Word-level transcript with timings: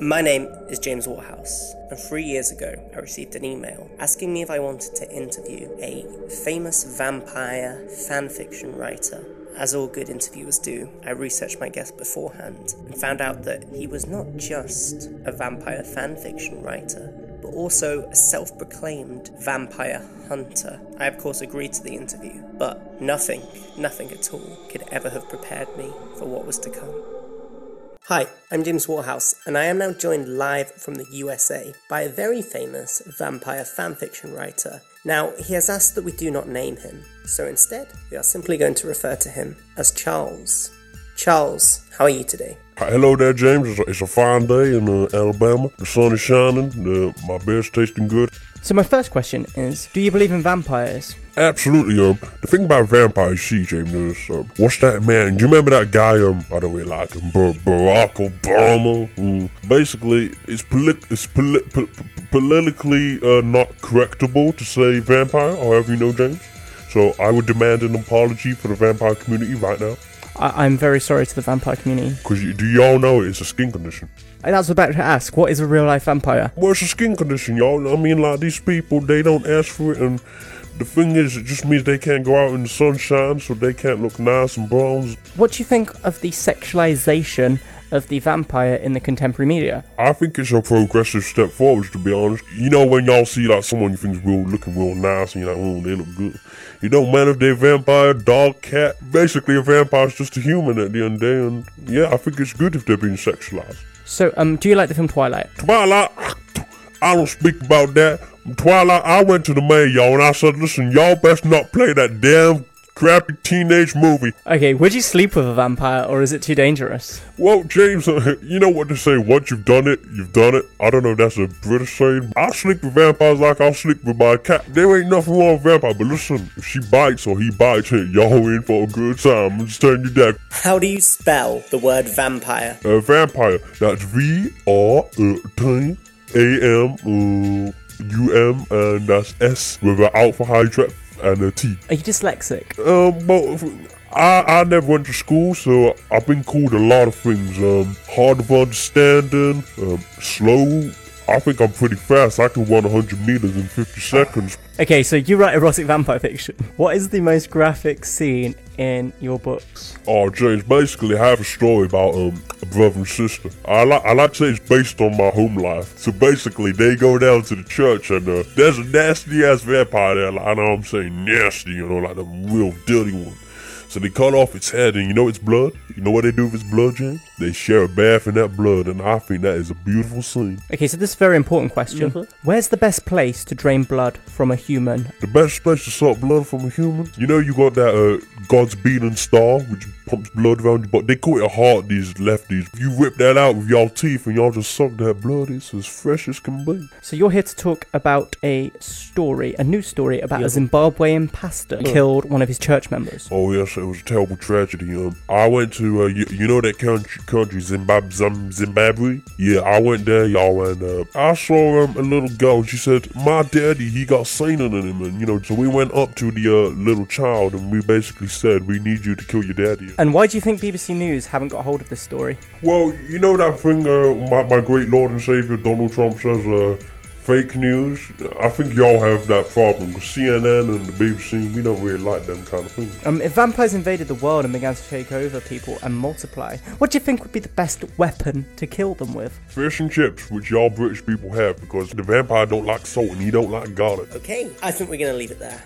My 0.00 0.22
name 0.22 0.48
is 0.68 0.80
James 0.80 1.06
Waterhouse, 1.06 1.72
and 1.88 1.96
three 1.96 2.24
years 2.24 2.50
ago 2.50 2.74
I 2.96 2.98
received 2.98 3.36
an 3.36 3.44
email 3.44 3.88
asking 4.00 4.32
me 4.32 4.42
if 4.42 4.50
I 4.50 4.58
wanted 4.58 4.96
to 4.96 5.08
interview 5.08 5.70
a 5.78 6.04
famous 6.28 6.82
vampire 6.82 7.86
fanfiction 7.88 8.76
writer. 8.76 9.24
As 9.56 9.72
all 9.72 9.86
good 9.86 10.08
interviewers 10.08 10.58
do, 10.58 10.90
I 11.06 11.10
researched 11.10 11.60
my 11.60 11.68
guest 11.68 11.96
beforehand 11.96 12.74
and 12.84 12.96
found 12.96 13.20
out 13.20 13.44
that 13.44 13.66
he 13.72 13.86
was 13.86 14.04
not 14.04 14.36
just 14.36 15.10
a 15.24 15.30
vampire 15.30 15.84
fanfiction 15.84 16.64
writer, 16.64 17.14
but 17.40 17.54
also 17.54 18.02
a 18.08 18.16
self 18.16 18.58
proclaimed 18.58 19.30
vampire 19.38 20.04
hunter. 20.26 20.80
I, 20.98 21.06
of 21.06 21.18
course, 21.18 21.40
agreed 21.40 21.72
to 21.74 21.84
the 21.84 21.94
interview, 21.94 22.42
but 22.58 23.00
nothing, 23.00 23.42
nothing 23.78 24.10
at 24.10 24.34
all 24.34 24.58
could 24.68 24.82
ever 24.90 25.08
have 25.10 25.28
prepared 25.28 25.68
me 25.76 25.92
for 26.18 26.24
what 26.24 26.46
was 26.46 26.58
to 26.58 26.70
come. 26.70 27.13
Hi, 28.08 28.26
I'm 28.50 28.62
James 28.64 28.86
Waterhouse, 28.86 29.34
and 29.46 29.56
I 29.56 29.64
am 29.64 29.78
now 29.78 29.90
joined 29.90 30.36
live 30.36 30.70
from 30.72 30.96
the 30.96 31.06
USA 31.10 31.72
by 31.88 32.02
a 32.02 32.10
very 32.10 32.42
famous 32.42 33.00
vampire 33.18 33.64
fanfiction 33.64 34.36
writer. 34.36 34.82
Now, 35.06 35.32
he 35.38 35.54
has 35.54 35.70
asked 35.70 35.94
that 35.94 36.04
we 36.04 36.12
do 36.12 36.30
not 36.30 36.46
name 36.46 36.76
him, 36.76 37.02
so 37.24 37.46
instead, 37.46 37.88
we 38.10 38.18
are 38.18 38.22
simply 38.22 38.58
going 38.58 38.74
to 38.74 38.86
refer 38.86 39.16
to 39.16 39.30
him 39.30 39.56
as 39.78 39.90
Charles. 39.90 40.70
Charles, 41.16 41.88
how 41.96 42.04
are 42.04 42.10
you 42.10 42.24
today? 42.24 42.58
Hello 42.76 43.16
there, 43.16 43.32
James. 43.32 43.70
It's 43.70 43.78
a, 43.78 43.82
it's 43.84 44.02
a 44.02 44.06
fine 44.06 44.46
day 44.48 44.76
in 44.76 44.86
uh, 44.86 45.08
Alabama. 45.14 45.70
The 45.78 45.86
sun 45.86 46.12
is 46.12 46.20
shining. 46.20 46.72
Uh, 46.86 47.14
my 47.26 47.38
beer's 47.38 47.70
tasting 47.70 48.08
good. 48.08 48.28
So 48.64 48.74
my 48.74 48.82
first 48.82 49.10
question 49.10 49.44
is, 49.56 49.90
do 49.92 50.00
you 50.00 50.10
believe 50.10 50.32
in 50.32 50.40
vampires? 50.40 51.16
Absolutely. 51.36 52.02
Um, 52.02 52.18
the 52.40 52.46
thing 52.46 52.64
about 52.64 52.88
vampires, 52.88 53.42
see, 53.42 53.62
James, 53.62 53.92
is 53.92 54.30
um, 54.30 54.50
what's 54.56 54.78
that 54.78 55.02
man? 55.02 55.36
Do 55.36 55.44
you 55.44 55.50
remember 55.50 55.72
that 55.72 55.90
guy? 55.90 56.12
Um, 56.22 56.42
don't 56.48 56.72
really 56.72 56.84
like 56.84 57.12
him, 57.12 57.28
Bar- 57.30 57.52
Barack 57.52 58.14
Obama. 58.14 59.14
Mm. 59.16 59.50
Basically, 59.68 60.32
it's 60.48 60.62
polit- 60.62 61.04
it's 61.10 61.26
poli- 61.26 61.60
po- 61.74 61.88
po- 61.88 62.04
politically 62.30 63.16
uh, 63.20 63.42
not 63.42 63.68
correctable 63.82 64.56
to 64.56 64.64
say 64.64 64.98
vampire. 64.98 65.54
However, 65.56 65.92
you 65.92 65.98
know, 65.98 66.12
James. 66.14 66.40
So 66.88 67.12
I 67.20 67.30
would 67.30 67.44
demand 67.44 67.82
an 67.82 67.94
apology 67.94 68.52
for 68.52 68.68
the 68.68 68.76
vampire 68.76 69.14
community 69.14 69.56
right 69.56 69.78
now. 69.78 69.96
I- 70.36 70.64
I'm 70.64 70.76
very 70.76 71.00
sorry 71.00 71.26
to 71.26 71.34
the 71.34 71.40
vampire 71.42 71.76
community. 71.76 72.16
Because 72.22 72.40
do 72.56 72.66
y'all 72.66 72.98
know 72.98 73.20
it's 73.22 73.40
a 73.40 73.44
skin 73.44 73.70
condition? 73.72 74.08
I 74.42 74.50
was 74.52 74.68
about 74.68 74.92
to 74.92 74.98
ask, 75.02 75.36
what 75.36 75.50
is 75.50 75.60
a 75.60 75.66
real 75.66 75.84
life 75.84 76.04
vampire? 76.04 76.52
Well, 76.56 76.72
it's 76.72 76.82
a 76.82 76.86
skin 76.86 77.16
condition, 77.16 77.56
y'all. 77.56 77.92
I 77.92 77.96
mean, 77.96 78.20
like 78.20 78.40
these 78.40 78.60
people, 78.60 79.00
they 79.00 79.22
don't 79.22 79.46
ask 79.46 79.70
for 79.72 79.92
it, 79.92 79.98
and 79.98 80.20
the 80.78 80.84
thing 80.84 81.12
is, 81.12 81.36
it 81.36 81.44
just 81.44 81.64
means 81.64 81.84
they 81.84 81.96
can't 81.98 82.24
go 82.24 82.36
out 82.36 82.52
in 82.54 82.64
the 82.64 82.68
sunshine, 82.68 83.40
so 83.40 83.54
they 83.54 83.72
can't 83.72 84.02
look 84.02 84.18
nice 84.18 84.56
and 84.58 84.68
bronze. 84.68 85.16
What 85.36 85.52
do 85.52 85.60
you 85.60 85.64
think 85.64 85.90
of 86.04 86.20
the 86.20 86.30
sexualization 86.30 87.58
of 87.94 88.08
the 88.08 88.18
vampire 88.18 88.74
in 88.74 88.92
the 88.92 89.00
contemporary 89.00 89.46
media? 89.46 89.84
I 89.98 90.12
think 90.12 90.38
it's 90.38 90.52
a 90.52 90.60
progressive 90.60 91.22
step 91.22 91.50
forward, 91.50 91.90
to 91.92 91.98
be 91.98 92.12
honest. 92.12 92.44
You 92.54 92.68
know, 92.68 92.86
when 92.86 93.06
y'all 93.06 93.24
see 93.24 93.46
like 93.46 93.64
someone 93.64 93.92
you 93.92 93.96
think's 93.96 94.24
real 94.24 94.42
looking 94.42 94.76
real 94.76 94.94
nice, 94.94 95.34
and 95.34 95.44
you're 95.44 95.54
like, 95.54 95.64
oh, 95.64 95.80
they 95.80 95.94
look 95.94 96.14
good. 96.16 96.38
You 96.82 96.88
don't 96.88 97.10
matter 97.12 97.30
if 97.30 97.38
they're 97.38 97.54
vampire, 97.54 98.12
dog, 98.12 98.60
cat. 98.60 98.96
Basically, 99.10 99.56
a 99.56 99.62
vampire's 99.62 100.14
just 100.14 100.36
a 100.36 100.40
human 100.40 100.78
at 100.78 100.92
the 100.92 101.04
end 101.04 101.14
of 101.14 101.20
the 101.20 101.26
day, 101.26 101.46
and 101.46 101.88
yeah, 101.88 102.12
I 102.12 102.16
think 102.16 102.40
it's 102.40 102.52
good 102.52 102.74
if 102.74 102.84
they're 102.84 102.96
being 102.96 103.14
sexualized. 103.14 103.82
So, 104.04 104.34
um, 104.36 104.56
do 104.56 104.68
you 104.68 104.74
like 104.74 104.88
the 104.88 104.94
film 104.94 105.08
Twilight? 105.08 105.48
Twilight, 105.56 106.10
I 107.00 107.14
don't 107.14 107.26
speak 107.26 107.60
about 107.62 107.94
that. 107.94 108.20
Twilight, 108.56 109.02
I 109.04 109.22
went 109.22 109.46
to 109.46 109.54
the 109.54 109.62
mayor, 109.62 109.86
y'all, 109.86 110.12
and 110.14 110.22
I 110.22 110.32
said, 110.32 110.56
listen, 110.58 110.92
y'all 110.92 111.16
best 111.16 111.44
not 111.46 111.72
play 111.72 111.94
that 111.94 112.20
damn 112.20 112.66
crappy 112.94 113.34
teenage 113.42 113.94
movie. 113.94 114.32
Okay, 114.46 114.74
would 114.74 114.94
you 114.94 115.00
sleep 115.00 115.34
with 115.34 115.46
a 115.46 115.54
vampire 115.54 116.04
or 116.04 116.22
is 116.22 116.32
it 116.32 116.42
too 116.42 116.54
dangerous? 116.54 117.20
Well, 117.38 117.64
James, 117.64 118.06
you 118.06 118.60
know 118.60 118.68
what 118.68 118.88
they 118.88 118.94
say, 118.94 119.18
once 119.18 119.50
you've 119.50 119.64
done 119.64 119.88
it, 119.88 120.00
you've 120.12 120.32
done 120.32 120.54
it. 120.54 120.64
I 120.80 120.90
don't 120.90 121.02
know 121.02 121.12
if 121.12 121.18
that's 121.18 121.38
a 121.38 121.48
British 121.62 121.98
saying. 121.98 122.32
I 122.36 122.50
sleep 122.50 122.82
with 122.82 122.94
vampires 122.94 123.40
like 123.40 123.60
I'll 123.60 123.74
sleep 123.74 124.04
with 124.04 124.16
my 124.16 124.36
cat. 124.36 124.64
There 124.68 124.98
ain't 124.98 125.10
nothing 125.10 125.36
wrong 125.36 125.54
with 125.54 125.62
vampire, 125.62 125.94
but 125.94 126.06
listen, 126.06 126.50
if 126.56 126.64
she 126.64 126.80
bites 126.90 127.26
or 127.26 127.38
he 127.40 127.50
bites, 127.50 127.90
hey, 127.90 128.04
y'all 128.12 128.46
in 128.48 128.62
for 128.62 128.84
a 128.84 128.86
good 128.86 129.18
time. 129.18 129.60
I'm 129.60 129.66
just 129.66 129.80
telling 129.80 130.02
you 130.02 130.10
that. 130.10 130.38
How 130.50 130.78
do 130.78 130.86
you 130.86 131.00
spell 131.00 131.64
the 131.70 131.78
word 131.78 132.06
vampire? 132.06 132.78
A 132.84 133.00
vampire, 133.00 133.58
that's 133.80 134.02
V 134.02 134.50
R 134.66 135.04
T 135.56 135.96
A 136.34 136.84
M 136.84 136.94
uh, 136.94 137.72
U 138.04 138.52
M, 138.52 138.66
and 138.70 139.06
that's 139.06 139.34
S 139.40 139.78
with 139.82 140.00
an 140.00 140.10
alpha 140.14 140.44
hydra 140.44 140.88
and 141.24 141.42
a 141.42 141.50
T. 141.50 141.76
Are 141.88 141.94
you 141.94 142.02
dyslexic? 142.02 142.78
Um, 142.78 143.26
well, 143.26 143.58
I, 144.12 144.60
I 144.60 144.64
never 144.64 144.86
went 144.86 145.06
to 145.06 145.12
school, 145.12 145.54
so 145.54 145.96
I've 146.10 146.26
been 146.26 146.44
called 146.44 146.72
a 146.72 146.78
lot 146.78 147.08
of 147.08 147.14
things. 147.14 147.58
Um, 147.58 147.96
hard 148.08 148.40
of 148.40 148.50
understanding, 148.50 149.64
um, 149.78 149.98
slow. 150.20 150.90
I 151.26 151.38
think 151.40 151.60
I'm 151.60 151.72
pretty 151.72 151.96
fast. 151.96 152.38
I 152.38 152.48
can 152.48 152.64
run 152.66 152.84
100 152.84 153.26
meters 153.26 153.56
in 153.56 153.62
50 153.62 154.00
seconds. 154.00 154.58
Okay, 154.78 155.02
so 155.02 155.16
you 155.16 155.38
write 155.38 155.54
erotic 155.54 155.86
vampire 155.86 156.18
fiction. 156.18 156.54
What 156.76 156.96
is 156.96 157.08
the 157.08 157.20
most 157.20 157.48
graphic 157.48 158.04
scene 158.04 158.54
in 158.76 159.12
your 159.20 159.38
books? 159.38 159.96
Oh, 160.06 160.28
James, 160.28 160.64
basically, 160.64 161.16
I 161.16 161.28
have 161.28 161.40
a 161.40 161.44
story 161.44 161.86
about 161.86 162.14
um 162.14 162.42
brother 162.74 162.96
and 162.96 163.08
sister. 163.08 163.50
I 163.64 163.84
like 163.84 164.04
I 164.04 164.12
like 164.12 164.32
to 164.32 164.36
say 164.36 164.44
it's 164.46 164.68
based 164.68 165.00
on 165.00 165.16
my 165.16 165.30
home 165.30 165.56
life. 165.56 165.96
So 165.96 166.12
basically, 166.12 166.72
they 166.72 166.96
go 166.96 167.18
down 167.18 167.42
to 167.42 167.54
the 167.54 167.64
church 167.64 168.10
and 168.10 168.28
uh, 168.28 168.42
there's 168.56 168.78
a 168.78 168.84
nasty 168.84 169.44
ass 169.44 169.62
vampire 169.62 170.14
there. 170.16 170.32
Like, 170.32 170.46
I 170.46 170.54
know 170.54 170.74
I'm 170.74 170.82
saying 170.82 171.24
nasty, 171.24 171.70
you 171.70 171.88
know, 171.88 171.98
like 172.06 172.16
a 172.16 172.24
real 172.24 172.72
dirty 172.86 173.12
one. 173.12 173.36
So 173.88 174.00
they 174.00 174.10
cut 174.10 174.34
off 174.34 174.56
its 174.56 174.70
head, 174.70 174.96
and 174.96 175.06
you 175.06 175.14
know 175.14 175.28
its 175.28 175.38
blood. 175.38 175.72
You 175.94 176.02
know 176.02 176.10
what 176.10 176.24
they 176.24 176.32
do 176.32 176.46
with 176.46 176.54
its 176.54 176.64
blood, 176.64 176.96
James? 176.96 177.20
They 177.38 177.52
share 177.52 177.82
a 177.82 177.88
bath 177.88 178.28
in 178.28 178.34
that 178.34 178.56
blood, 178.56 178.86
and 178.86 179.02
I 179.02 179.18
think 179.18 179.42
that 179.42 179.56
is 179.56 179.70
a 179.70 179.74
beautiful 179.74 180.22
scene. 180.22 180.60
Okay, 180.72 180.86
so 180.86 180.96
this 180.96 181.10
is 181.10 181.16
a 181.16 181.18
very 181.18 181.36
important 181.36 181.72
question. 181.72 182.10
Where's 182.42 182.68
the 182.68 182.76
best 182.76 183.04
place 183.04 183.44
to 183.46 183.54
drain 183.54 183.82
blood 183.82 184.18
from 184.18 184.50
a 184.50 184.56
human? 184.56 185.12
The 185.20 185.26
best 185.26 185.62
place 185.62 185.84
to 185.84 185.90
suck 185.90 186.20
blood 186.20 186.46
from 186.46 186.66
a 186.66 186.68
human. 186.68 187.10
You 187.16 187.26
know, 187.26 187.38
you 187.38 187.54
got 187.54 187.74
that 187.74 187.94
uh, 187.94 188.24
God's 188.48 188.74
beating 188.76 189.16
star, 189.16 189.60
which 189.60 189.86
pumps 190.06 190.30
blood 190.30 190.60
around 190.60 190.80
your 190.80 190.88
body. 190.88 191.06
They 191.06 191.16
call 191.16 191.38
it 191.38 191.44
a 191.44 191.48
heart, 191.48 191.88
these 191.88 192.14
lefties. 192.14 192.68
You 192.78 192.90
rip 192.96 193.16
that 193.16 193.36
out 193.36 193.56
with 193.56 193.68
y'all 193.68 193.88
teeth 193.88 194.26
and 194.26 194.36
y'all 194.36 194.50
just 194.50 194.72
suck 194.72 194.92
that 194.96 195.20
blood. 195.20 195.50
It's 195.50 195.72
as 195.74 195.86
fresh 195.86 196.28
as 196.28 196.40
can 196.40 196.64
be. 196.64 196.88
So 197.00 197.16
you're 197.16 197.30
here 197.30 197.42
to 197.42 197.56
talk 197.56 197.86
about 197.92 198.36
a 198.42 198.70
story, 198.80 199.54
a 199.58 199.64
new 199.64 199.82
story 199.82 200.20
about 200.20 200.42
a 200.42 200.46
Zimbabwean 200.46 201.32
pastor 201.32 201.78
killed 201.78 202.24
one 202.26 202.42
of 202.42 202.48
his 202.48 202.58
church 202.58 202.90
members. 202.90 203.28
Oh 203.30 203.52
yes, 203.52 203.76
it 203.76 203.84
was 203.84 204.00
a 204.00 204.04
terrible 204.04 204.36
tragedy. 204.36 204.94
Um, 204.94 205.16
I 205.28 205.46
went 205.46 205.72
to 205.74 206.02
uh, 206.02 206.06
you, 206.06 206.26
you 206.30 206.46
know 206.46 206.60
that 206.60 206.78
country, 206.78 207.22
country 207.26 207.60
Zimbabwe, 207.60 208.10
Zim- 208.10 208.52
Zimbabwe. 208.52 209.20
Yeah, 209.36 209.60
I 209.60 209.80
went 209.80 210.04
there, 210.04 210.26
y'all, 210.26 210.66
and 210.66 210.82
uh, 210.82 211.04
I 211.14 211.34
saw 211.34 211.84
um, 211.84 211.96
a 211.96 212.02
little 212.02 212.28
girl. 212.28 212.62
She 212.62 212.76
said, 212.76 213.14
"My 213.14 213.42
daddy, 213.42 213.88
he 213.88 214.04
got 214.04 214.26
Satan 214.26 214.72
in 214.74 214.88
him," 214.88 215.02
and 215.02 215.20
you 215.20 215.26
know, 215.26 215.40
so 215.40 215.54
we 215.54 215.68
went 215.68 215.92
up 215.94 216.14
to 216.16 216.30
the 216.30 216.48
uh, 216.48 216.68
little 216.70 217.06
child, 217.06 217.54
and 217.54 217.70
we 217.70 217.80
basically 217.82 218.28
said, 218.28 218.66
"We 218.66 218.78
need 218.78 219.04
you 219.04 219.14
to 219.14 219.24
kill 219.24 219.44
your 219.44 219.54
daddy." 219.54 219.94
And 219.98 220.14
why 220.14 220.26
do 220.26 220.36
you 220.36 220.40
think 220.40 220.60
BBC 220.60 220.94
News 220.96 221.26
haven't 221.26 221.48
got 221.48 221.64
hold 221.64 221.80
of 221.80 221.88
this 221.88 222.00
story? 222.00 222.38
Well, 222.62 222.92
you 223.08 223.18
know 223.18 223.36
that 223.36 223.58
thing, 223.60 223.86
uh, 223.86 224.14
my, 224.30 224.42
my 224.44 224.60
great 224.60 224.88
Lord 224.88 225.10
and 225.10 225.20
Savior 225.20 225.56
Donald 225.56 225.92
Trump 225.92 226.18
says, 226.18 226.46
uh, 226.46 226.76
fake 227.24 227.56
news. 227.56 228.00
I 228.38 228.50
think 228.50 228.74
y'all 228.74 229.00
have 229.00 229.26
that 229.28 229.48
problem. 229.48 229.92
'cause 229.94 230.02
CNN 230.04 230.68
and 230.68 230.84
the 230.86 230.92
BBC, 230.92 231.48
we 231.54 231.62
don't 231.62 231.82
really 231.82 231.98
like 231.98 232.26
them 232.26 232.44
kind 232.44 232.64
of 232.66 232.72
things. 232.72 232.94
Um, 233.06 233.22
if 233.22 233.32
vampires 233.32 233.72
invaded 233.74 234.08
the 234.08 234.14
world 234.16 234.44
and 234.44 234.52
began 234.52 234.74
to 234.74 234.82
take 234.90 235.10
over 235.10 235.40
people 235.40 235.78
and 235.82 235.94
multiply, 235.96 236.58
what 236.78 236.90
do 236.90 236.96
you 236.98 237.04
think 237.04 237.22
would 237.22 237.32
be 237.32 237.40
the 237.40 237.48
best 237.48 237.82
weapon 237.96 238.44
to 238.56 238.66
kill 238.66 238.94
them 238.94 239.14
with? 239.14 239.32
Fish 239.48 239.80
and 239.80 239.90
chips, 239.90 240.30
which 240.30 240.50
y'all 240.50 240.68
British 240.70 241.04
people 241.04 241.32
have, 241.32 241.58
because 241.60 241.90
the 241.90 242.02
vampire 242.02 242.44
don't 242.46 242.66
like 242.66 242.86
salt 242.86 243.08
and 243.10 243.20
he 243.22 243.30
don't 243.30 243.50
like 243.50 243.74
garlic. 243.74 244.14
Okay, 244.16 244.48
I 244.62 244.70
think 244.70 244.90
we're 244.90 244.98
going 244.98 245.12
to 245.12 245.16
leave 245.18 245.30
it 245.30 245.38
there. 245.38 245.62